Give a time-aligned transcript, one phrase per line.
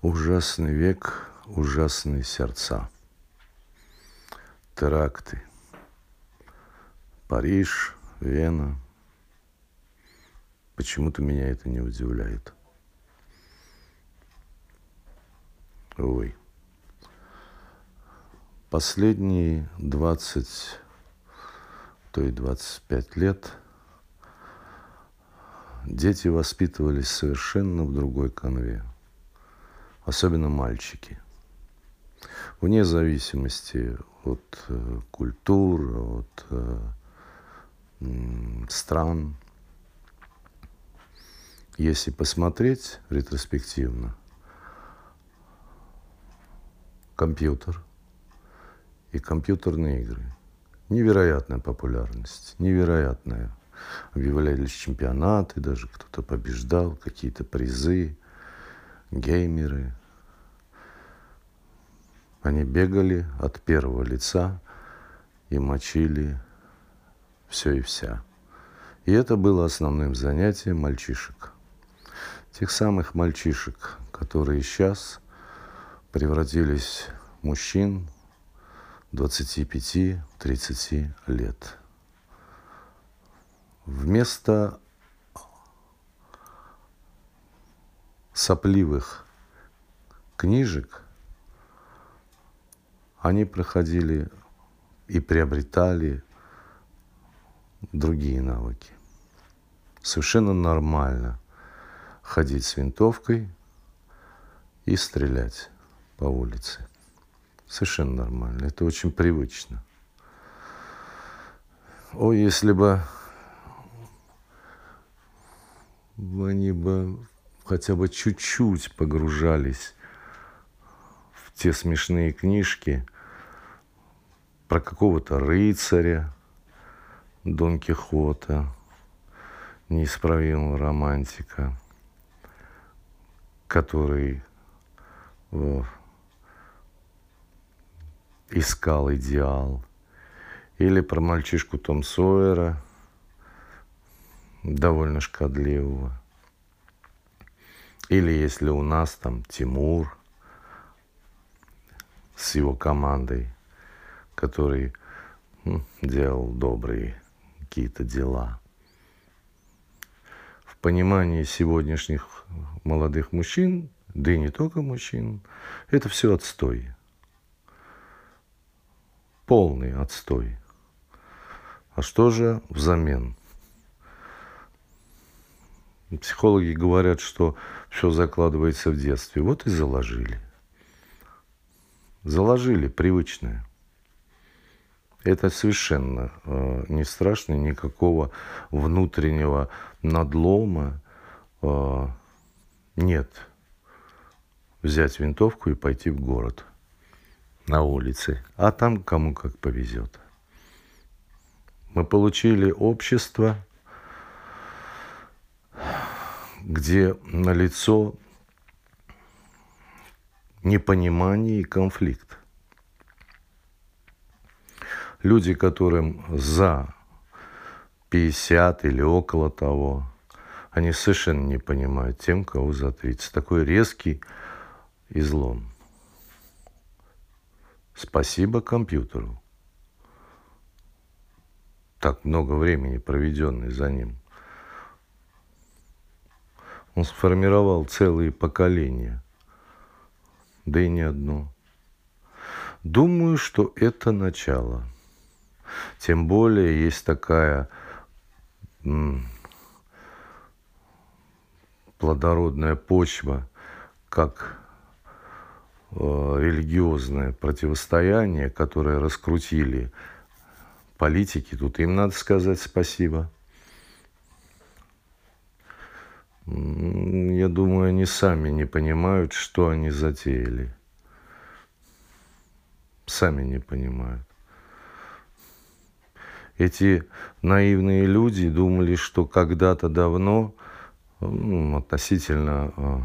[0.00, 2.88] Ужасный век, ужасные сердца.
[4.76, 5.42] Теракты.
[7.26, 8.78] Париж, Вена.
[10.76, 12.52] Почему-то меня это не удивляет.
[15.96, 16.36] Ой.
[18.70, 20.46] Последние 20,
[22.12, 23.52] то и 25 лет
[25.84, 28.84] дети воспитывались совершенно в другой конве
[30.08, 31.18] особенно мальчики.
[32.62, 33.94] Вне зависимости
[34.24, 36.78] от э, культур, от э,
[38.70, 39.36] стран.
[41.76, 44.16] Если посмотреть ретроспективно,
[47.14, 47.82] компьютер
[49.12, 50.24] и компьютерные игры.
[50.88, 53.50] Невероятная популярность, невероятная.
[54.14, 58.16] Объявлялись чемпионаты, даже кто-то побеждал, какие-то призы,
[59.10, 59.94] геймеры,
[62.48, 64.60] они бегали от первого лица
[65.50, 66.40] и мочили
[67.48, 68.24] все и вся.
[69.04, 71.52] И это было основным занятием мальчишек.
[72.52, 75.20] Тех самых мальчишек, которые сейчас
[76.10, 77.08] превратились
[77.42, 78.08] в мужчин
[79.12, 81.76] 25-30 лет.
[83.84, 84.80] Вместо
[88.32, 89.26] сопливых
[90.36, 91.02] книжек–
[93.20, 94.28] они проходили
[95.08, 96.22] и приобретали
[97.92, 98.90] другие навыки.
[100.02, 101.38] Совершенно нормально
[102.22, 103.48] ходить с винтовкой
[104.84, 105.70] и стрелять
[106.16, 106.86] по улице.
[107.66, 108.66] Совершенно нормально.
[108.66, 109.82] Это очень привычно.
[112.14, 113.02] О, если бы
[116.16, 117.26] они бы
[117.64, 119.94] хотя бы чуть-чуть погружались
[121.58, 123.04] те смешные книжки
[124.68, 126.32] про какого-то рыцаря,
[127.44, 128.66] Дон Кихота,
[129.88, 131.74] неисправимого романтика,
[133.66, 134.42] который
[135.50, 135.84] о,
[138.50, 139.82] искал идеал,
[140.76, 142.80] или про мальчишку Том Сойера,
[144.62, 146.12] довольно шкодливого,
[148.10, 150.14] или если у нас там Тимур–
[152.38, 153.48] с его командой,
[154.38, 154.92] который
[156.00, 157.20] делал добрые
[157.58, 158.60] какие-то дела.
[160.64, 162.46] В понимании сегодняшних
[162.84, 165.40] молодых мужчин, да и не только мужчин,
[165.90, 166.88] это все отстой.
[169.44, 170.56] Полный отстой.
[171.96, 173.34] А что же взамен?
[176.20, 177.56] Психологи говорят, что
[177.90, 179.42] все закладывается в детстве.
[179.42, 180.40] Вот и заложили
[182.28, 183.64] заложили привычное.
[185.24, 188.30] Это совершенно э, не страшно, никакого
[188.70, 189.68] внутреннего
[190.02, 191.00] надлома
[191.62, 192.06] э,
[192.96, 193.30] нет.
[194.82, 196.64] Взять винтовку и пойти в город
[197.66, 200.18] на улице, а там кому как повезет.
[201.94, 203.56] Мы получили общество,
[206.62, 208.14] где на лицо
[210.62, 212.37] непонимание и конфликт.
[215.22, 216.94] Люди, которым за
[218.10, 220.10] 50 или около того,
[220.70, 223.32] они совершенно не понимают тем, кого за 30.
[223.32, 224.20] Такой резкий
[225.08, 225.72] излом.
[227.94, 229.42] Спасибо компьютеру.
[231.98, 234.16] Так много времени, проведенное за ним.
[236.94, 239.22] Он сформировал целые поколения–
[240.68, 241.52] да и не одно.
[242.84, 244.84] Думаю, что это начало.
[245.98, 247.68] Тем более есть такая
[251.98, 253.48] плодородная почва,
[254.08, 254.58] как
[255.90, 259.90] э, религиозное противостояние, которое раскрутили
[260.96, 261.56] политики.
[261.56, 263.30] Тут им надо сказать спасибо–
[266.50, 270.74] я думаю, они сами не понимают, что они затеяли.
[273.04, 274.27] Сами не понимают.
[276.58, 277.04] Эти
[277.40, 280.54] наивные люди думали, что когда-то давно,
[281.20, 283.02] ну, относительно а,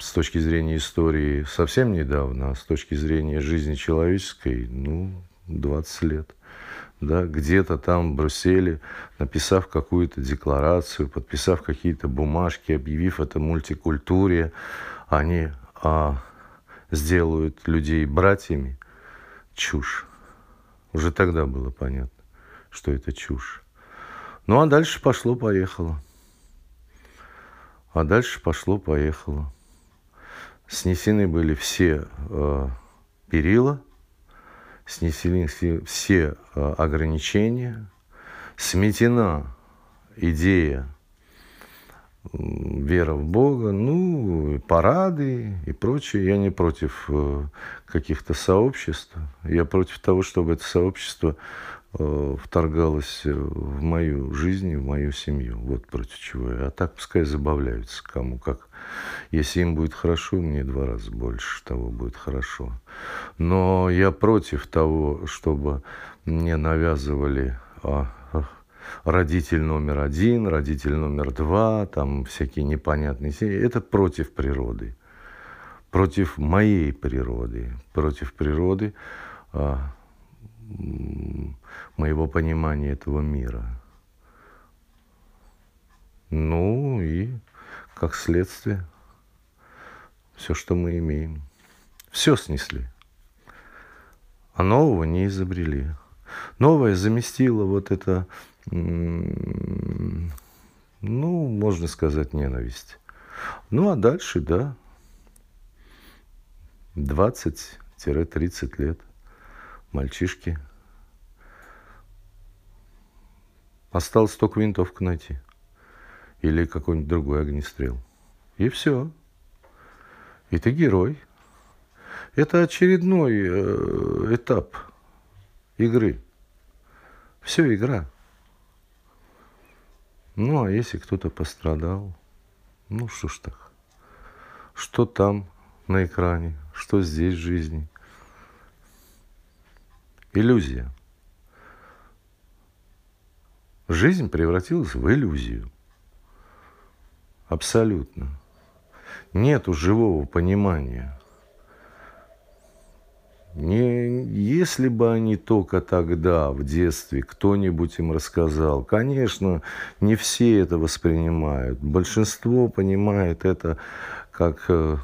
[0.00, 5.12] с точки зрения истории совсем недавно, а с точки зрения жизни человеческой, ну,
[5.46, 6.34] 20 лет.
[7.00, 8.80] да, где-то там в Брюсселе,
[9.20, 14.50] написав какую-то декларацию, подписав какие-то бумажки, объявив это мультикультуре,
[15.06, 16.20] они а,
[16.90, 18.78] сделают людей братьями,
[19.54, 20.07] чушь.
[20.92, 22.24] Уже тогда было понятно,
[22.70, 23.62] что это чушь.
[24.46, 26.00] Ну а дальше пошло-поехало.
[27.92, 29.52] А дальше пошло-поехало.
[30.66, 32.68] Снесены были все э,
[33.30, 33.82] перила,
[34.86, 37.90] снесены все, э, ограничения,
[38.56, 39.54] сметена
[40.16, 40.88] идея
[42.32, 46.26] вера в Бога, ну, парады и прочее.
[46.26, 47.44] Я не против э,
[47.86, 49.16] каких-то сообществ.
[49.44, 51.36] Я против того, чтобы это сообщество
[51.98, 55.58] э, вторгалось в мою жизнь, в мою семью.
[55.58, 56.66] Вот против чего я.
[56.66, 58.68] А так пускай забавляются кому как.
[59.30, 62.72] Если им будет хорошо, мне два раза больше того будет хорошо.
[63.36, 65.82] Но я против того, чтобы
[66.24, 68.12] мне навязывали а,
[69.04, 73.64] родитель номер один, родитель номер два, там всякие непонятные серии.
[73.64, 74.96] Это против природы.
[75.90, 77.72] Против моей природы.
[77.92, 78.94] Против природы
[79.52, 79.94] а,
[81.96, 83.64] моего понимания этого мира.
[86.30, 87.30] Ну и
[87.94, 88.84] как следствие
[90.34, 91.42] все, что мы имеем.
[92.10, 92.86] Все снесли.
[94.54, 95.88] А нового не изобрели.
[96.58, 98.26] Новое заместило вот это
[98.70, 100.28] ну,
[101.00, 102.98] можно сказать, ненависть.
[103.70, 104.76] Ну, а дальше, да,
[106.96, 109.00] 20-30 лет
[109.92, 110.58] мальчишки.
[113.90, 115.38] Осталось только винтовку найти.
[116.42, 117.98] Или какой-нибудь другой огнестрел.
[118.58, 119.10] И все.
[120.50, 121.18] И ты герой.
[122.36, 124.76] Это очередной э, этап
[125.78, 126.20] игры.
[127.40, 128.06] Все игра.
[130.38, 132.14] Ну, а если кто-то пострадал,
[132.88, 133.72] ну что ж так.
[134.72, 135.50] Что там
[135.88, 137.88] на экране, что здесь в жизни.
[140.32, 140.94] Иллюзия.
[143.88, 145.72] Жизнь превратилась в иллюзию.
[147.48, 148.28] Абсолютно.
[149.32, 151.17] Нету живого понимания.
[153.58, 158.84] Не, если бы они только тогда, в детстве, кто-нибудь им рассказал.
[158.84, 159.62] Конечно,
[160.00, 161.80] не все это воспринимают.
[161.80, 163.76] Большинство понимает это
[164.30, 164.98] как э,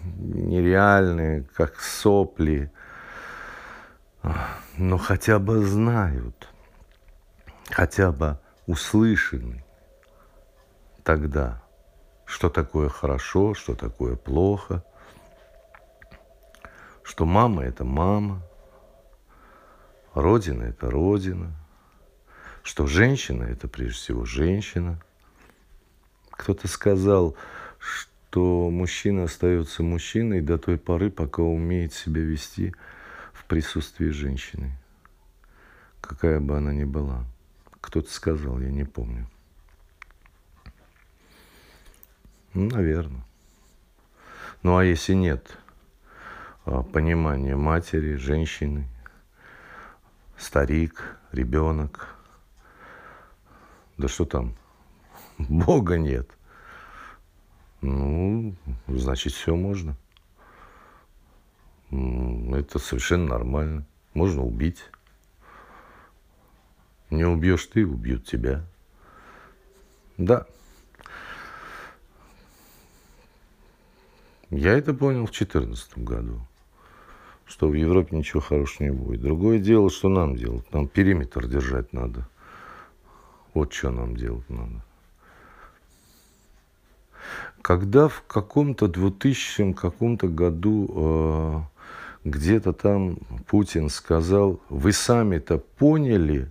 [0.00, 2.72] нереальные, как сопли.
[4.78, 6.48] Но хотя бы знают,
[7.70, 9.62] хотя бы услышаны
[11.02, 11.62] тогда,
[12.24, 14.82] что такое хорошо, что такое плохо–
[17.04, 18.42] что мама– это мама,
[20.14, 21.52] родина– это родина,
[22.62, 24.98] что женщина– это прежде всего женщина.
[26.30, 27.36] Кто-то сказал,
[27.78, 32.74] что мужчина остается мужчиной до той поры, пока умеет себя вести
[33.34, 34.76] в присутствии женщины,
[36.00, 37.24] какая бы она ни была.
[37.82, 39.28] Кто-то сказал, я не помню.
[42.54, 43.24] Ну, наверное.
[44.62, 45.58] Ну, а если нет–
[46.64, 48.88] понимание матери, женщины,
[50.36, 52.14] старик, ребенок.
[53.98, 54.54] Да что там,
[55.38, 56.28] Бога нет.
[57.80, 58.56] Ну,
[58.86, 59.96] значит, все можно.
[61.90, 63.84] Это совершенно нормально.
[64.14, 64.82] Можно убить.
[67.10, 68.64] Не убьешь ты, убьют тебя.
[70.16, 70.46] Да.
[74.50, 76.40] Я это понял в 2014 году
[77.46, 79.22] что в Европе ничего хорошего не будет.
[79.22, 80.72] Другое дело, что нам делать.
[80.72, 82.26] Нам периметр держать надо.
[83.52, 84.82] Вот что нам делать надо.
[87.62, 91.68] Когда в каком-то 2000 каком-то году
[92.24, 96.50] э, где-то там Путин сказал, вы сами-то поняли,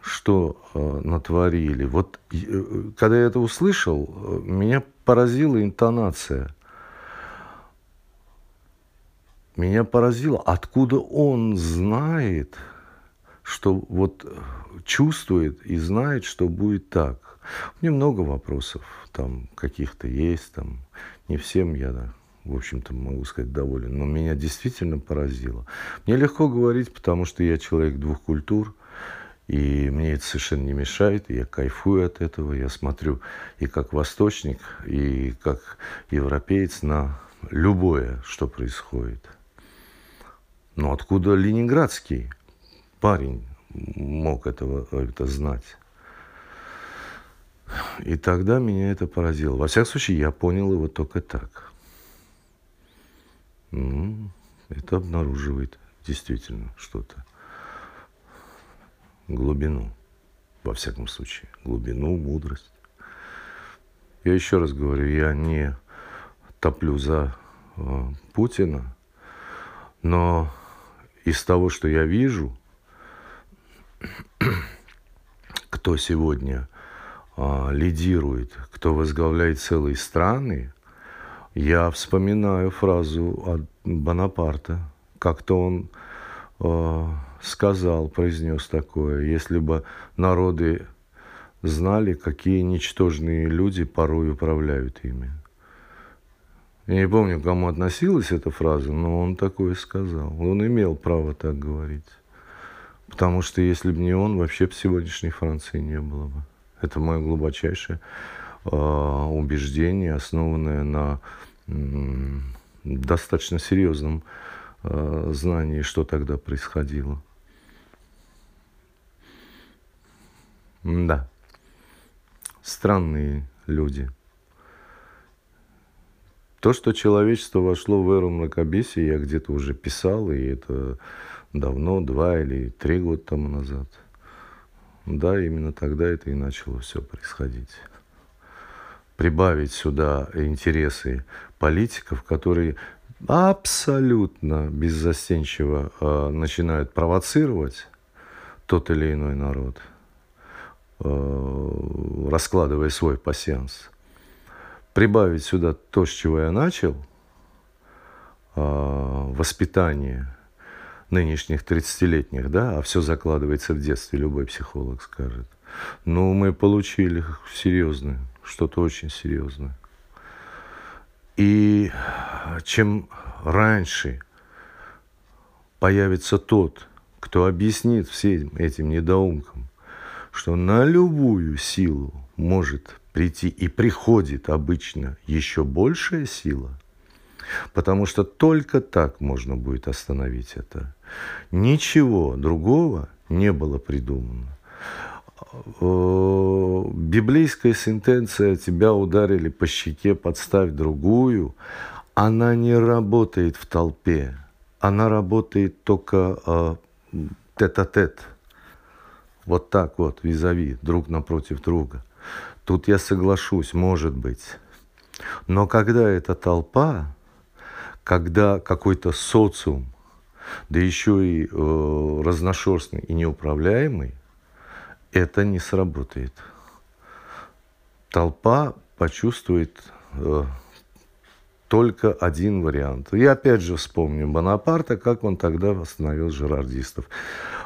[0.00, 1.84] что э, натворили.
[1.84, 6.53] Вот э, когда я это услышал, э, меня поразила интонация–
[9.56, 12.56] меня поразило, откуда он знает,
[13.42, 14.26] что вот
[14.84, 17.38] чувствует и знает, что будет так.
[17.80, 18.82] Мне много вопросов
[19.12, 20.80] там каких-то есть, там
[21.28, 22.12] не всем я,
[22.44, 25.66] в общем-то, могу сказать, доволен, но меня действительно поразило.
[26.06, 28.74] Мне легко говорить, потому что я человек двух культур,
[29.46, 33.20] и мне это совершенно не мешает, я кайфую от этого, я смотрю
[33.58, 35.60] и как восточник, и как
[36.10, 37.20] европеец на
[37.50, 39.24] любое, что происходит.
[40.76, 42.30] Но откуда ленинградский
[43.00, 45.76] парень мог этого, это знать?
[48.00, 49.56] И тогда меня это поразило.
[49.56, 51.72] Во всяком случае, я понял его только так.
[53.70, 54.30] Ну,
[54.68, 57.24] это обнаруживает действительно что-то.
[59.28, 59.90] Глубину.
[60.62, 61.50] Во всяком случае.
[61.64, 62.70] Глубину, мудрость.
[64.22, 65.76] Я еще раз говорю, я не
[66.60, 67.36] топлю за
[67.76, 68.96] э, Путина,
[70.02, 70.50] но
[71.24, 72.56] из того, что я вижу,
[75.70, 76.68] кто сегодня
[77.36, 80.72] а, лидирует, кто возглавляет целые страны,
[81.54, 84.80] я вспоминаю фразу от Бонапарта.
[85.18, 85.88] Как-то он
[86.60, 87.08] э,
[87.40, 89.84] сказал, произнес такое, если бы
[90.16, 90.86] народы
[91.62, 95.30] знали, какие ничтожные люди порой управляют ими.
[96.86, 100.38] Я не помню, к кому относилась эта фраза, но он такое сказал.
[100.38, 102.04] Он имел право так говорить.
[103.08, 106.42] Потому что если бы не он, вообще бы сегодняшней Франции не было бы.
[106.82, 108.00] Это мое глубочайшее
[108.64, 111.20] э, убеждение, основанное на
[111.68, 111.72] э,
[112.84, 114.22] достаточно серьезном
[114.82, 117.22] э, знании, что тогда происходило.
[120.82, 121.28] Да.
[122.62, 124.10] Странные люди.
[126.64, 130.98] То, что человечество вошло в эру мракобесия, я где-то уже писал, и это
[131.52, 133.86] давно, два или три года тому назад–
[135.06, 137.70] да, именно тогда это и начало все происходить.
[139.16, 141.24] Прибавить сюда интересы
[141.58, 142.76] политиков, которые
[143.28, 147.86] абсолютно беззастенчиво э, начинают провоцировать
[148.66, 149.78] тот или иной народ,
[151.00, 153.90] э, раскладывая свой пассианс.
[154.94, 156.96] Прибавить сюда то, с чего я начал,
[158.56, 160.28] э, воспитание–
[161.14, 165.46] нынешних 30-летних, да, а все закладывается в детстве, любой психолог скажет.
[166.04, 167.24] Ну, мы получили
[167.54, 169.76] серьезное, что-то очень серьезное.
[171.36, 171.90] И
[172.64, 173.08] чем
[173.42, 174.20] раньше
[175.78, 176.86] появится тот,
[177.18, 179.68] кто объяснит всем этим недоумкам,
[180.30, 186.78] что на любую силу может прийти и приходит обычно еще большая сила–
[187.72, 190.94] Потому что только так можно будет остановить это.
[191.50, 194.56] Ничего другого не было придумано.
[195.80, 201.54] Э, библейская сентенция «тебя ударили по щеке, подставь другую»,
[202.14, 204.36] она не работает в толпе.
[204.78, 206.76] Она работает только э,
[207.56, 208.20] тет-а-тет.
[209.46, 212.04] Вот так вот, визави, друг напротив друга.
[212.64, 214.56] Тут я соглашусь, может быть.
[215.46, 217.14] Но когда эта толпа,
[218.02, 219.86] когда какой-то социум,
[220.68, 224.14] да еще и э, разношерстный и неуправляемый,
[225.12, 226.32] это не сработает.
[228.10, 229.82] Толпа почувствует
[230.14, 230.44] э,
[231.68, 233.08] только один вариант.
[233.12, 237.08] Я опять же вспомню Бонапарта, как он тогда восстановил жерардистов.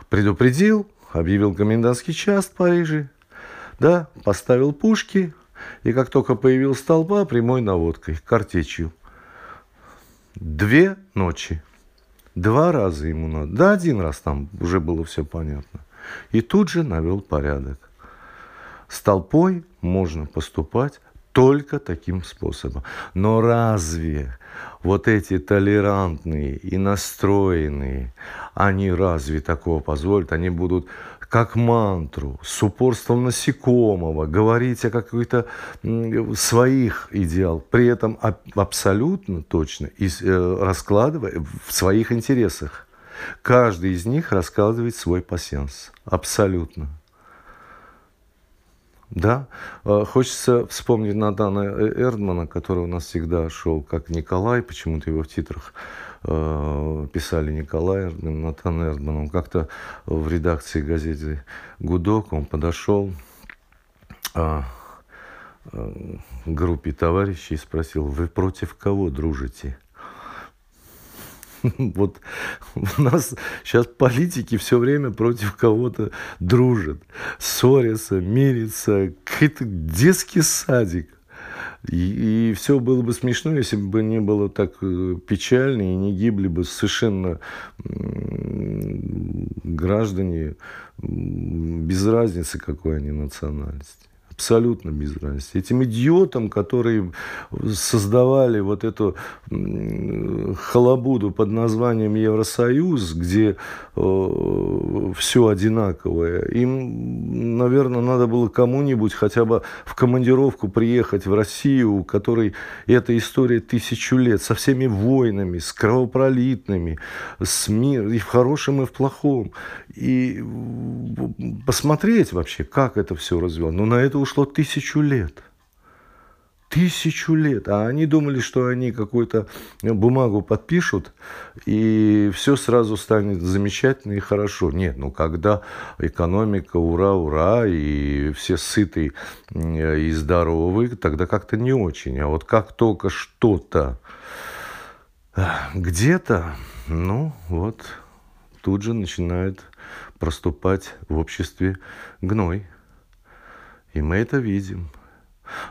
[0.09, 3.11] Предупредил, объявил комендантский час в Париже,
[3.79, 5.35] да, поставил пушки,
[5.83, 8.93] и как только появилась толпа, прямой наводкой, картечью.
[10.35, 11.63] Две ночи.
[12.35, 13.53] Два раза ему надо.
[13.53, 15.81] Да, один раз там уже было все понятно.
[16.31, 17.91] И тут же навел порядок.
[18.89, 21.01] С толпой можно поступать
[21.39, 22.83] только таким способом.
[23.15, 24.37] Но разве
[24.83, 28.13] вот эти толерантные и настроенные,
[28.55, 30.33] они разве такого позволят?
[30.33, 30.89] Они будут
[31.21, 35.47] как мантру, с упорством насекомого, говорить о каких-то
[36.35, 38.19] своих идеалах, при этом
[38.57, 42.89] абсолютно точно и э, раскладывая в своих интересах.
[43.43, 45.93] Каждый из них раскладывает свой пассианс.
[46.05, 46.98] Абсолютно.
[49.11, 49.47] Да,
[49.85, 55.29] э, хочется вспомнить Надана Эрдмана, который у нас всегда шел как Николай, почему-то его в
[55.29, 55.73] титрах
[56.25, 59.17] Э, писали Николай Эрдман, Натан Эрдман.
[59.17, 59.69] Он как-то
[60.07, 61.45] в редакции газеты
[61.79, 63.13] «Гудок» он подошел
[64.35, 64.65] а,
[65.73, 65.93] а,
[66.45, 69.79] к группе товарищей и спросил, вы против кого дружите?
[71.79, 72.21] Вот
[72.75, 73.35] у нас
[73.65, 76.11] сейчас политики все время против кого-то
[76.41, 77.03] дружат,
[77.39, 79.13] ссорятся, мирятся.
[79.25, 81.09] Какой-то детский садик.
[81.89, 86.13] И, и все было бы смешно, если бы не было так э, печально и не
[86.13, 87.39] гибли бы совершенно
[89.63, 90.57] граждане
[90.99, 94.08] без разницы, какой они национальности.
[94.39, 95.17] Абсолютно без.
[95.55, 97.11] Этим идиотам, которые
[97.73, 99.17] создавали вот эту
[99.51, 103.57] халабуду под названием Евросоюз, где
[103.97, 111.95] э, все одинаковое, им, наверное, надо было кому-нибудь хотя бы в командировку приехать в Россию,
[111.95, 112.55] у которой
[112.87, 116.99] эта история тысячу лет, со всеми войнами, с кровопролитными,
[117.43, 119.51] с миром, и в хорошем, и в плохом.
[119.97, 120.45] И
[121.67, 123.75] посмотреть вообще, как это все развивалось.
[123.77, 125.43] Но на это ушло тысячу лет.
[126.69, 127.67] Тысячу лет.
[127.69, 129.47] А они думали, что они какую-то
[129.83, 131.15] бумагу подпишут,
[131.65, 134.71] и все сразу станет замечательно и хорошо.
[134.71, 135.63] Нет, ну когда
[135.99, 139.13] экономика, ура, ура, и все сыты
[139.55, 142.19] и здоровы, тогда как-то не очень.
[142.21, 143.99] А вот как только что-то
[145.75, 146.55] где-то,
[146.87, 147.83] ну вот,
[148.61, 149.63] тут же начинает
[150.19, 151.79] проступать в обществе
[152.21, 152.67] гной.
[153.95, 154.91] И мы это видим.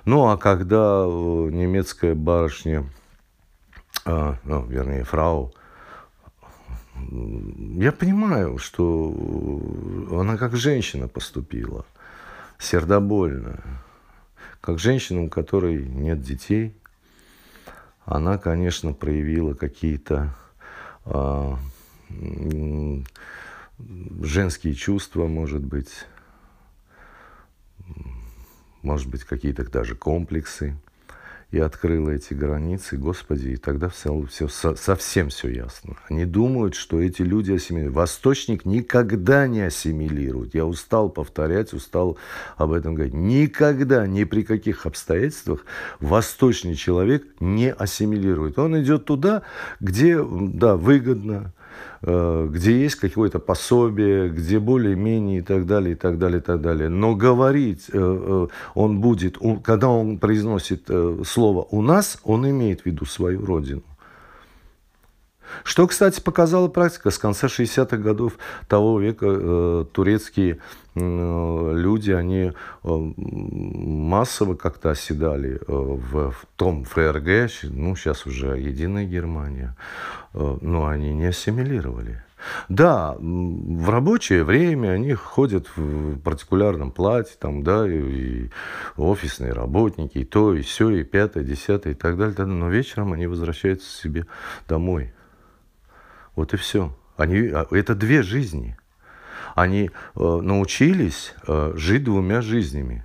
[0.05, 2.85] Ну, а когда э, немецкая барышня,
[4.05, 5.53] а, ну, вернее, фрау,
[6.99, 9.13] я понимаю, что
[10.11, 11.85] она как женщина поступила,
[12.57, 13.61] сердобольно.
[14.61, 16.75] Как женщина, у которой нет детей,
[18.05, 20.33] она, конечно, проявила какие-то
[21.05, 21.55] э,
[24.21, 26.05] женские чувства, может быть,
[28.81, 30.75] может быть, какие-то даже комплексы,
[31.51, 35.95] и открыла эти границы, Господи, и тогда все, все, совсем все ясно.
[36.09, 37.95] Они думают, что эти люди ассимилируют.
[37.95, 40.53] Восточник никогда не ассимилирует.
[40.55, 42.17] Я устал повторять, устал
[42.57, 43.13] об этом говорить.
[43.13, 45.65] Никогда, ни при каких обстоятельствах
[46.01, 48.59] восточный человек не ассимилирует.
[48.59, 49.43] Он идет туда,
[49.79, 51.53] где, да, выгодно,
[52.01, 56.89] где есть какое-то пособие, где более-менее и так далее, и так далее, и так далее.
[56.89, 60.89] Но говорить э, э, он будет, когда он произносит
[61.25, 63.83] слово «у нас», он имеет в виду свою родину.
[65.63, 67.11] Что, кстати, показала практика.
[67.11, 68.33] С конца 60-х годов
[68.67, 70.59] того века э, турецкие
[70.95, 72.53] э, люди, они э,
[72.85, 79.75] массово как-то оседали э, в, в том ФРГ, ну, сейчас уже Единая Германия,
[80.33, 82.23] э, но они не ассимилировали.
[82.69, 88.51] Да, в рабочее время они ходят в партикулярном платье, там, да, и, и
[88.95, 93.27] офисные работники, и то, и все, и пятое, десятое, и так далее, но вечером они
[93.27, 94.27] возвращаются себе
[94.67, 95.13] домой.
[96.37, 96.95] Вот и все.
[97.17, 98.77] Они, а, это две жизни.
[99.55, 103.03] Они э, научились э, жить двумя жизнями.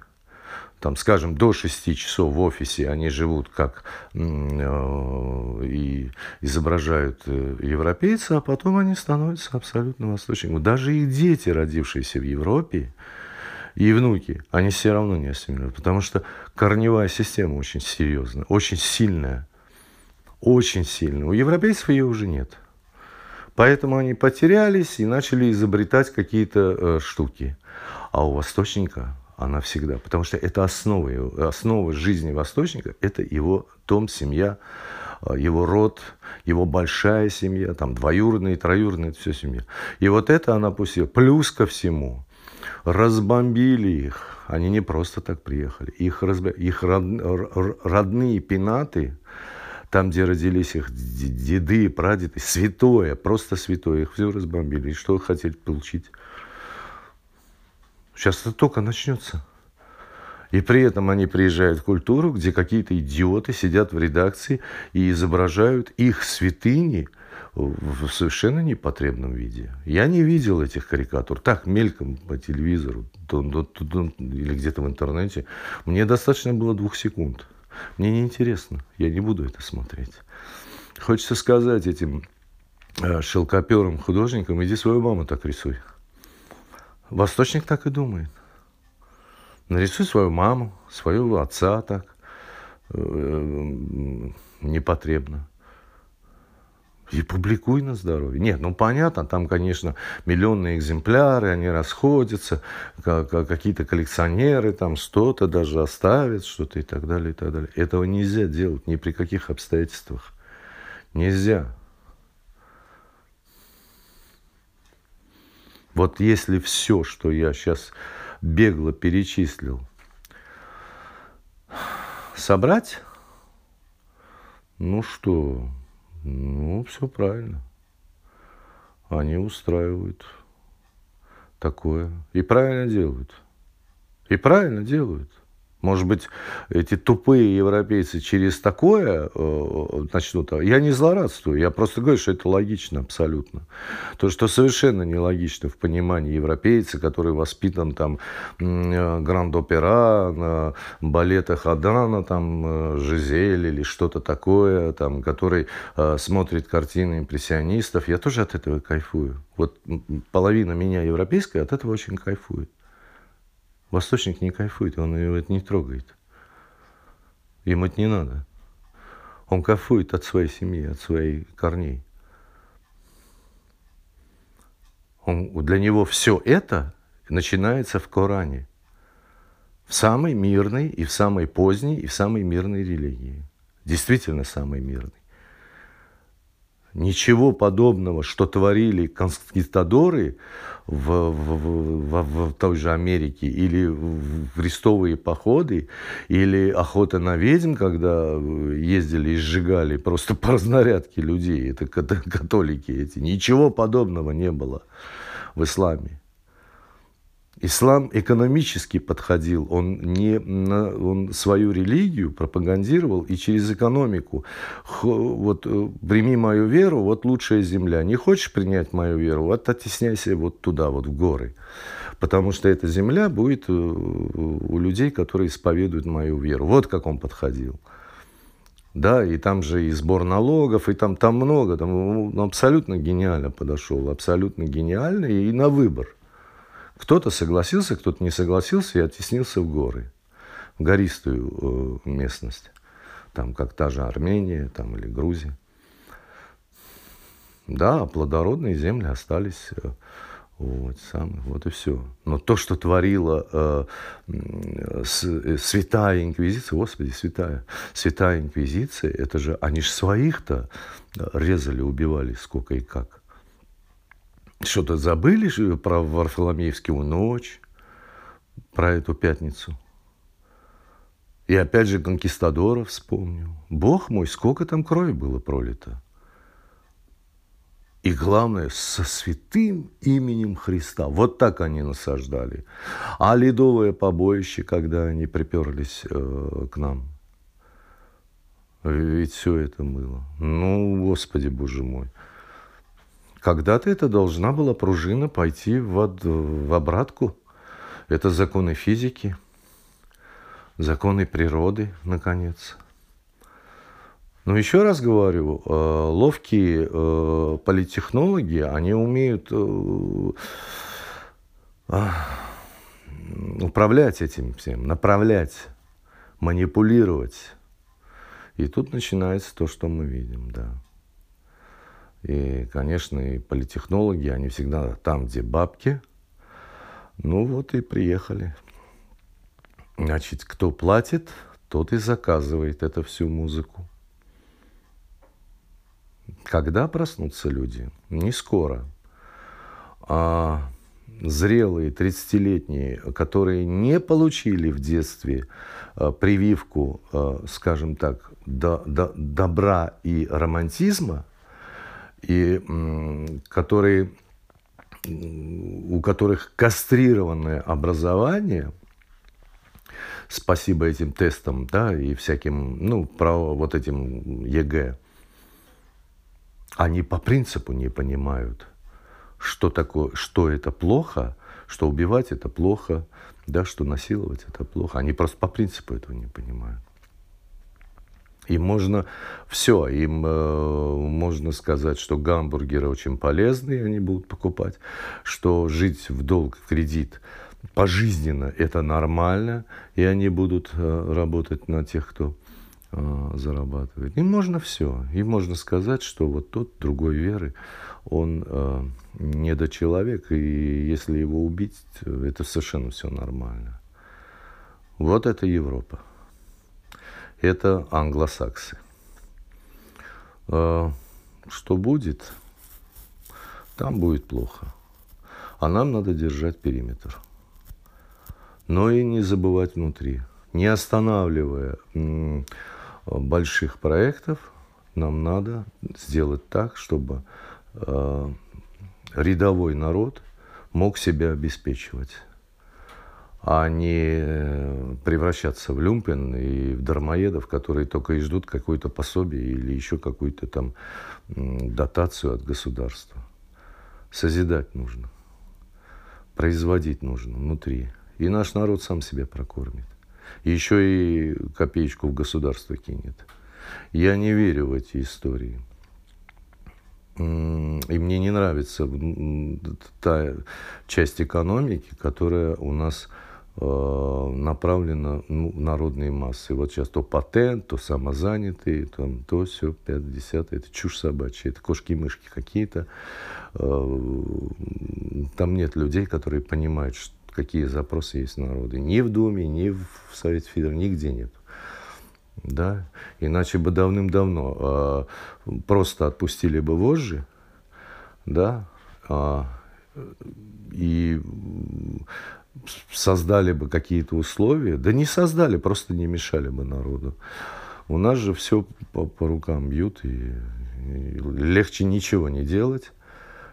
[0.81, 4.19] Там, скажем, до 6 часов в офисе они живут как э,
[5.65, 6.11] и
[6.43, 10.59] изображают э, европейца, а потом они становятся абсолютно восточными.
[10.59, 12.93] Даже их дети, родившиеся в Европе,
[13.77, 16.23] и внуки, они все равно не ассимилируют, потому что
[16.55, 19.49] корневая система очень серьезная, очень сильная,
[20.43, 21.25] очень сильная.
[21.25, 22.59] У европейцев ее уже нет.
[23.55, 27.57] Поэтому они потерялись и начали изобретать какие-то э, штуки.
[28.11, 34.09] А у восточника она всегда, потому что это основа, основа жизни восточника, это его дом,
[34.09, 34.59] семья,
[35.23, 36.01] э, его род,
[36.45, 39.65] его большая семья, там двоюродные, троюродные, это все семья.
[39.99, 41.07] И вот это она пустила.
[41.07, 42.25] Плюс ко всему,
[42.85, 44.39] разбомбили их.
[44.47, 45.91] Они не просто так приехали.
[45.91, 46.49] Их, разб...
[46.49, 47.05] их род...
[47.85, 49.17] родные пенаты,
[49.93, 54.91] там, где родились их деды, прадеды, святое, просто святое, их все разбомбили.
[54.91, 56.07] И что хотели получить?
[58.17, 59.45] Сейчас это только начнется.
[60.51, 64.61] И при этом они приезжают в культуру, где какие-то идиоты сидят в редакции
[64.95, 67.07] и изображают их святыни
[67.55, 69.75] в совершенно непотребном виде.
[69.85, 71.39] Я не видел этих карикатур.
[71.39, 75.45] Так, мельком по телевизору или где-то в интернете.
[75.85, 77.47] Мне достаточно было двух секунд.
[77.99, 80.15] Мне неинтересно, я не буду это смотреть.
[80.99, 82.23] Хочется сказать этим
[83.01, 85.79] э, шелкоперым художникам, иди свою маму так рисуй.
[87.11, 88.31] Восточник так и думает.
[89.69, 92.15] Нарисуй свою маму, своего отца так.
[92.91, 93.81] Э,
[94.61, 95.49] непотребно
[97.13, 98.41] и публикуй на здоровье.
[98.41, 99.95] Нет, ну понятно, там, конечно,
[100.25, 102.63] миллионные экземпляры, они расходятся,
[103.05, 107.69] какие-то коллекционеры там что-то даже оставят, что-то и так далее, и так далее.
[107.77, 110.33] Этого нельзя делать ни при каких обстоятельствах.
[111.13, 111.75] Нельзя.
[115.95, 117.93] Вот если все, что я сейчас
[118.41, 119.81] бегло перечислил,
[122.35, 123.01] собрать,
[124.79, 125.69] ну что,
[126.25, 127.61] ну, все правильно.
[129.09, 130.25] Они устраивают
[131.59, 132.11] такое.
[132.33, 133.33] И правильно делают.
[134.29, 135.31] И правильно делают.
[135.83, 136.29] Может быть,
[136.71, 140.53] эти тупые европейцы через такое э, начнут...
[140.53, 143.63] Я не злорадствую, я просто говорю, что это логично абсолютно.
[144.17, 148.21] То, что совершенно нелогично в понимании европейца, который воспитан там
[148.61, 155.67] э, Гранд-Опера, на балетах Адана, там, э, Жизель или что-то такое, там, который
[155.97, 158.07] э, смотрит картины импрессионистов.
[158.07, 159.43] Я тоже от этого кайфую.
[159.57, 159.81] Вот
[160.31, 162.71] половина меня европейская от этого очень кайфует.
[163.93, 166.17] Восточник не кайфует, он его это не трогает.
[167.67, 168.47] Ему это не надо.
[169.49, 172.03] Он кайфует от своей семьи, от своих корней.
[175.25, 176.95] Он, для него все это
[177.29, 178.67] начинается в Коране.
[179.85, 183.45] В самой мирной и в самой поздней и в самой мирной религии.
[183.85, 185.22] Действительно самой мирной.
[186.95, 190.37] Ничего подобного, что творили конкистадоры
[190.87, 195.89] в, в, в, в той же Америке, или в крестовые походы,
[196.29, 203.19] или охота на ведьм, когда ездили и сжигали просто по разнарядке людей, это католики эти.
[203.21, 204.83] Ничего подобного не было
[205.55, 206.22] в исламе.
[207.65, 214.45] Ислам экономически подходил, он, не, он свою религию пропагандировал и через экономику.
[215.03, 218.03] Вот э, прими мою веру, вот лучшая земля.
[218.03, 221.55] Не хочешь принять мою веру, вот оттесняйся вот туда, вот в горы.
[222.19, 226.67] Потому что эта земля будет э, у людей, которые исповедуют мою веру.
[226.67, 227.79] Вот как он подходил.
[228.93, 231.77] Да, и там же и сбор налогов, и там, там много.
[231.77, 236.17] Там он абсолютно гениально подошел, абсолютно гениально и на выбор–
[237.03, 240.13] кто-то согласился, кто-то не согласился и оттеснился в горы,
[240.79, 242.71] в гористую э, местность,
[243.33, 245.59] там как та же Армения там, или Грузия.
[247.67, 249.91] Да, плодородные земли остались э,
[250.59, 252.05] вот, сам, вот и все.
[252.25, 253.85] Но то, что творила э,
[254.29, 260.69] э, святая инквизиция, господи, святая, святая инквизиция, это же, они же своих-то
[261.33, 263.22] резали, убивали сколько и как.
[264.65, 267.61] Что-то забыли же про Варфоломеевскую ночь,
[268.73, 269.77] про эту пятницу.
[271.49, 273.49] И опять же конкистадоров вспомнил.
[273.69, 276.01] Бог мой, сколько там крови было пролито.
[278.03, 281.09] И главное, со святым именем Христа.
[281.09, 282.65] Вот так они насаждали.
[283.19, 287.09] А ледовое побоище, когда они приперлись э, к нам.
[288.83, 290.25] Ведь все это было.
[290.41, 292.09] Ну, Господи, Боже мой.
[293.43, 297.37] Когда-то это должна была пружина пойти в, в обратку.
[298.09, 299.37] Это законы физики,
[300.79, 302.77] законы природы, наконец.
[304.45, 310.31] Но еще раз говорю, э, ловкие э, политтехнологи, они умеют э,
[313.61, 315.67] управлять этим всем, направлять,
[316.39, 317.55] манипулировать.
[318.57, 320.75] И тут начинается то, что мы видим, да.
[322.23, 326.01] И, конечно, и политехнологи, они всегда там, где бабки.
[327.19, 328.55] Ну вот и приехали.
[329.99, 331.29] Значит, кто платит,
[331.69, 333.87] тот и заказывает эту всю музыку.
[336.45, 337.91] Когда проснутся люди?
[338.11, 338.85] Не скоро.
[340.03, 340.71] А
[341.21, 345.47] зрелые, 30-летние, которые не получили в детстве
[345.95, 351.25] а, прививку, а, скажем так, до, до, добра и романтизма,
[352.23, 352.61] и
[353.49, 354.11] которые,
[355.07, 358.73] у которых кастрированное образование,
[360.29, 364.97] спасибо этим тестам, да, и всяким, ну, про вот этим ЕГЭ,
[366.77, 368.67] они по принципу не понимают,
[369.39, 373.07] что такое, что это плохо, что убивать это плохо,
[373.47, 374.99] да, что насиловать это плохо.
[374.99, 376.81] Они просто по принципу этого не понимают.
[378.49, 379.07] Им можно
[379.47, 384.79] все, им э, можно сказать, что гамбургеры очень полезные, они будут покупать,
[385.23, 387.21] что жить в долг, в кредит
[387.75, 392.35] пожизненно это нормально, и они будут э, работать на тех, кто
[392.91, 394.17] э, зарабатывает.
[394.17, 395.07] Им можно все.
[395.15, 397.55] Им можно сказать, что вот тот другой веры,
[398.05, 398.85] он э,
[399.21, 403.81] недочеловек, и если его убить, это совершенно все нормально.
[404.99, 406.01] Вот это Европа
[407.43, 408.79] это англосаксы.
[410.49, 410.93] А,
[411.49, 412.33] что будет?
[413.77, 414.73] Там будет плохо.
[415.59, 417.19] А нам надо держать периметр.
[418.69, 420.23] Но и не забывать внутри.
[420.53, 421.77] Не останавливая
[423.05, 424.39] больших проектов,
[424.95, 425.65] нам надо
[425.97, 427.23] сделать так, чтобы
[427.75, 428.33] а,
[429.15, 430.23] рядовой народ
[430.73, 432.11] мог себя обеспечивать.
[433.45, 439.43] А не э, превращаться в люмпен и в дармоедов, которые только и ждут какое-то пособие
[439.43, 440.75] или еще какую-то там
[441.29, 443.21] дотацию от государства.
[444.13, 445.11] Созидать нужно,
[446.37, 447.89] производить нужно внутри.
[448.19, 449.87] И наш народ сам себя прокормит.
[450.45, 453.27] Еще и копеечку в государство кинет.
[453.91, 455.59] Я не верю в эти истории.
[457.17, 457.23] И
[457.99, 458.89] мне не нравится
[460.01, 460.35] та
[460.87, 463.09] часть экономики, которая у нас
[463.61, 466.55] направлено ну, народные массы.
[466.55, 472.29] Вот сейчас то патент, то самозанятые, там, то все, 50 это чушь собачья, это кошки-мышки
[472.33, 472.87] какие-то.
[473.55, 473.99] Э,
[475.37, 476.97] там нет людей, которые понимают,
[477.31, 478.81] какие запросы есть народы.
[478.81, 481.33] Ни в Думе, ни в Совете Федерации, нигде нет.
[482.45, 482.89] Да?
[483.21, 485.07] Иначе бы давным-давно
[485.47, 487.27] э, просто отпустили бы вожжи,
[488.25, 488.67] да,
[489.09, 489.47] а,
[490.73, 491.21] и
[492.93, 497.15] создали бы какие-то условия, да не создали, просто не мешали бы народу.
[497.89, 500.33] У нас же все по, по рукам бьют, и,
[500.87, 502.93] и легче ничего не делать,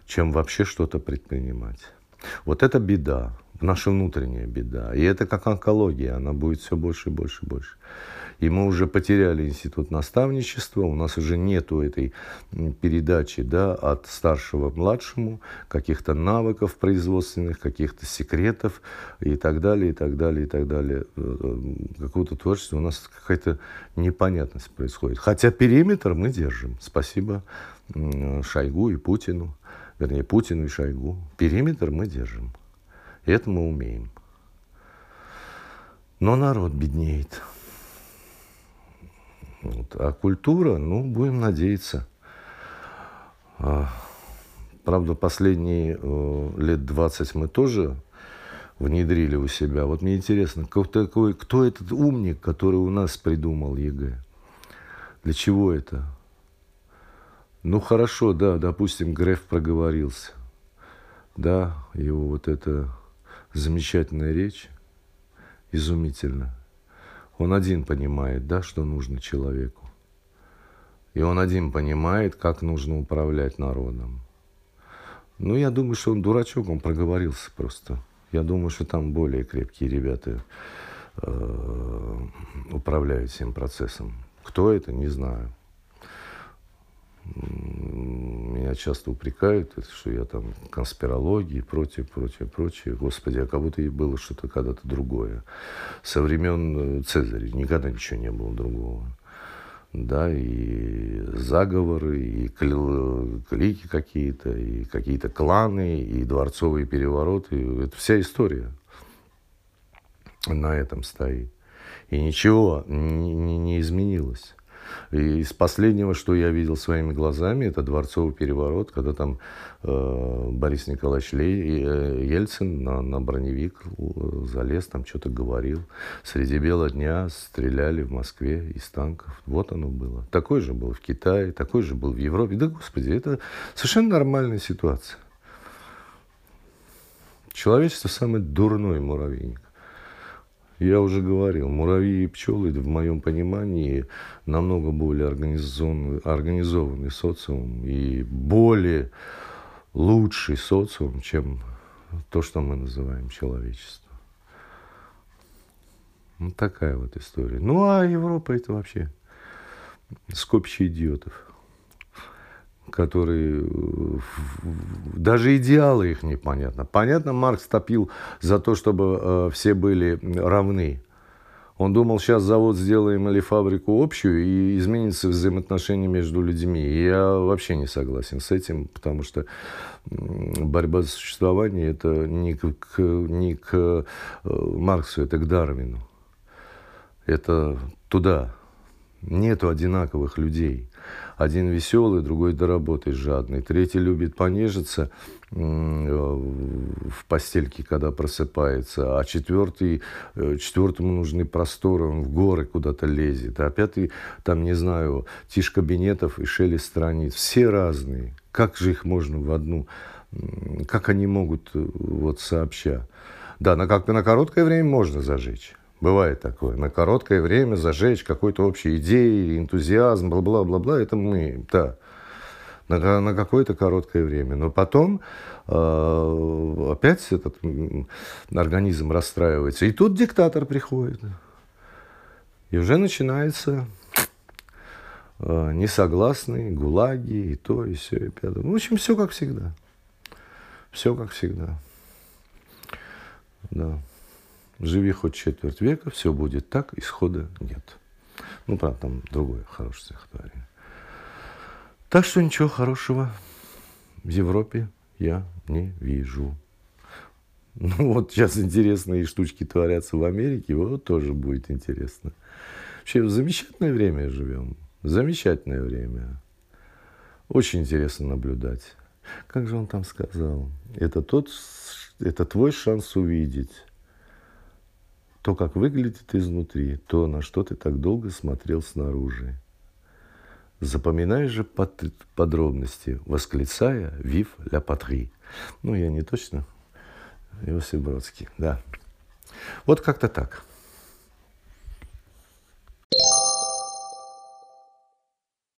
[0.06, 1.80] чем вообще что-то предпринимать.
[2.46, 4.94] Вот это беда, наша внутренняя беда.
[4.94, 7.76] И это как онкология, она будет все больше и больше и больше.
[8.40, 12.14] И мы уже потеряли институт наставничества, у нас уже нету этой
[12.82, 18.82] передачи да, от старшего к младшему, каких-то навыков производственных, каких-то секретов
[19.20, 21.04] и так далее, и так далее, и так далее.
[21.18, 21.38] Э,
[21.98, 23.60] э, какого-то творчества у нас какая-то
[23.98, 25.20] непонятность происходит.
[25.20, 26.78] Хотя периметр мы держим.
[26.80, 27.44] Спасибо
[27.94, 29.54] Шойгу и Путину,
[30.00, 31.18] вернее, Путину и Шойгу.
[31.38, 32.52] Периметр мы держим.
[33.26, 34.10] И это мы умеем.
[36.22, 37.42] Но народ беднеет.
[39.62, 39.96] Вот.
[39.96, 42.08] А культура, ну, будем надеяться.
[43.58, 43.90] А,
[44.86, 47.96] правда, последние э, лет 20 мы тоже
[48.80, 49.86] внедрили у себя.
[49.86, 54.18] Вот мне интересно, кто, такой, кто этот умник, который у нас придумал ЕГЭ?
[55.24, 56.06] Для чего это?
[57.62, 60.32] Ну, хорошо, да, допустим, Греф проговорился.
[61.36, 62.90] Да, его вот эта
[63.54, 64.70] замечательная речь,
[65.74, 66.56] изумительно.
[67.40, 69.90] Он один понимает, да, что нужно человеку.
[71.16, 74.20] И он один понимает, как нужно управлять народом.
[75.40, 77.98] Ну, я думаю, что он дурачок, он проговорился просто.
[78.32, 80.44] Я думаю, что там более крепкие ребята
[81.22, 82.18] э,
[82.72, 84.14] управляют всем процессом.
[84.44, 85.50] Кто это, не знаю
[87.36, 92.96] меня часто упрекают, что я там конспирологии, прочее, прочее, прочее.
[92.96, 95.44] Господи, а как будто и было что-то когда-то другое.
[96.04, 99.06] Со времен э, Цезаря никогда ничего не было другого.
[99.92, 107.86] Да, и заговоры, и клики какие-то, и какие-то кланы, и дворцовые перевороты.
[107.86, 108.72] Это вся история
[110.46, 111.52] на этом стоит.
[112.10, 114.56] И ничего не, не изменилось.
[115.12, 119.40] И из последнего, что я видел своими глазами, это дворцовый переворот, когда там
[119.84, 123.82] э, Борис Николаевич Лей, э, Ельцин на, на броневик
[124.52, 125.84] залез, там что-то говорил.
[126.24, 129.42] Среди бела дня стреляли в Москве из танков.
[129.46, 130.26] Вот оно было.
[130.32, 132.56] Такое же было в Китае, такое же было в Европе.
[132.56, 133.40] Да, господи, это
[133.76, 135.18] совершенно нормальная ситуация.
[137.52, 139.62] Человечество самый дурной муравейник.
[140.80, 144.06] Я уже говорил, муравьи и пчелы, в моем понимании,
[144.46, 149.12] намного более организованный, организованный социум и более
[149.94, 151.60] лучший социум, чем
[152.30, 154.10] то, что мы называем человечество.
[156.40, 157.60] Вот такая вот история.
[157.60, 159.12] Ну, а Европа это вообще
[160.32, 161.49] скопище идиотов
[162.90, 163.66] которые
[165.14, 166.86] даже идеалы их непонятно.
[166.86, 168.10] Понятно, Маркс топил
[168.42, 171.02] за то, чтобы э, все были равны.
[171.80, 176.86] Он думал, сейчас завод сделаем или фабрику общую, и изменится взаимоотношения между людьми.
[176.86, 179.46] Я вообще не согласен с этим, потому что
[180.06, 184.04] борьба за существование это не к, не к э,
[184.44, 186.00] Марксу, это к Дарвину.
[187.26, 187.78] Это
[188.10, 188.54] туда.
[189.22, 190.88] Нету одинаковых людей.
[191.38, 193.62] Один веселый, другой до работы жадный.
[193.62, 195.10] Третий любит понежиться
[195.52, 199.20] э, в постельке, когда просыпается.
[199.20, 200.02] А четвертый,
[200.36, 203.60] э, четвертому нужны просторы, он в горы куда-то лезет.
[203.60, 204.12] А пятый,
[204.44, 207.34] там, не знаю, тишь кабинетов и шелест страниц.
[207.34, 208.34] Все разные.
[208.52, 209.88] Как же их можно в одну...
[210.88, 213.08] Как они могут э, вот сообща?
[213.60, 215.76] Да, на, как на короткое время можно зажечь.
[216.02, 216.78] Бывает такое.
[216.78, 221.02] На короткое время зажечь какой-то общей идеей, энтузиазм, бла-бла-бла-бла.
[221.02, 221.96] Это мы, да.
[222.88, 224.56] на, на какое-то короткое время.
[224.56, 225.20] Но потом
[225.68, 227.58] э, опять этот
[228.54, 229.86] организм расстраивается.
[229.86, 231.20] И тут диктатор приходит.
[232.72, 233.86] И уже начинается
[235.40, 238.64] э, несогласные, гулаги, и то, и все, и пятое.
[238.64, 239.74] В общем, все как всегда.
[240.92, 241.78] Все как всегда.
[243.72, 244.00] Да.
[244.80, 247.98] Живи хоть четверть века, все будет так, исхода нет.
[248.68, 250.68] Ну, правда, там другое хорошее стихотворение.
[252.10, 253.32] Так что ничего хорошего
[254.24, 254.88] в Европе
[255.20, 256.56] я не вижу.
[257.76, 262.32] Ну вот сейчас интересные штучки творятся в Америке, вот тоже будет интересно.
[263.00, 266.42] Вообще замечательное время живем, замечательное время.
[267.48, 268.96] Очень интересно наблюдать.
[269.48, 270.70] Как же он там сказал?
[270.96, 271.50] Это тот,
[272.20, 273.72] это твой шанс увидеть
[275.50, 279.56] то, как выглядит изнутри, то, на что ты так долго смотрел снаружи.
[280.80, 285.32] Запоминай же под, подробности, восклицая «Вив ля патри».
[285.82, 286.66] Ну, я не точно.
[287.66, 288.80] Иосиф Бродский, да.
[289.88, 290.64] Вот как-то так.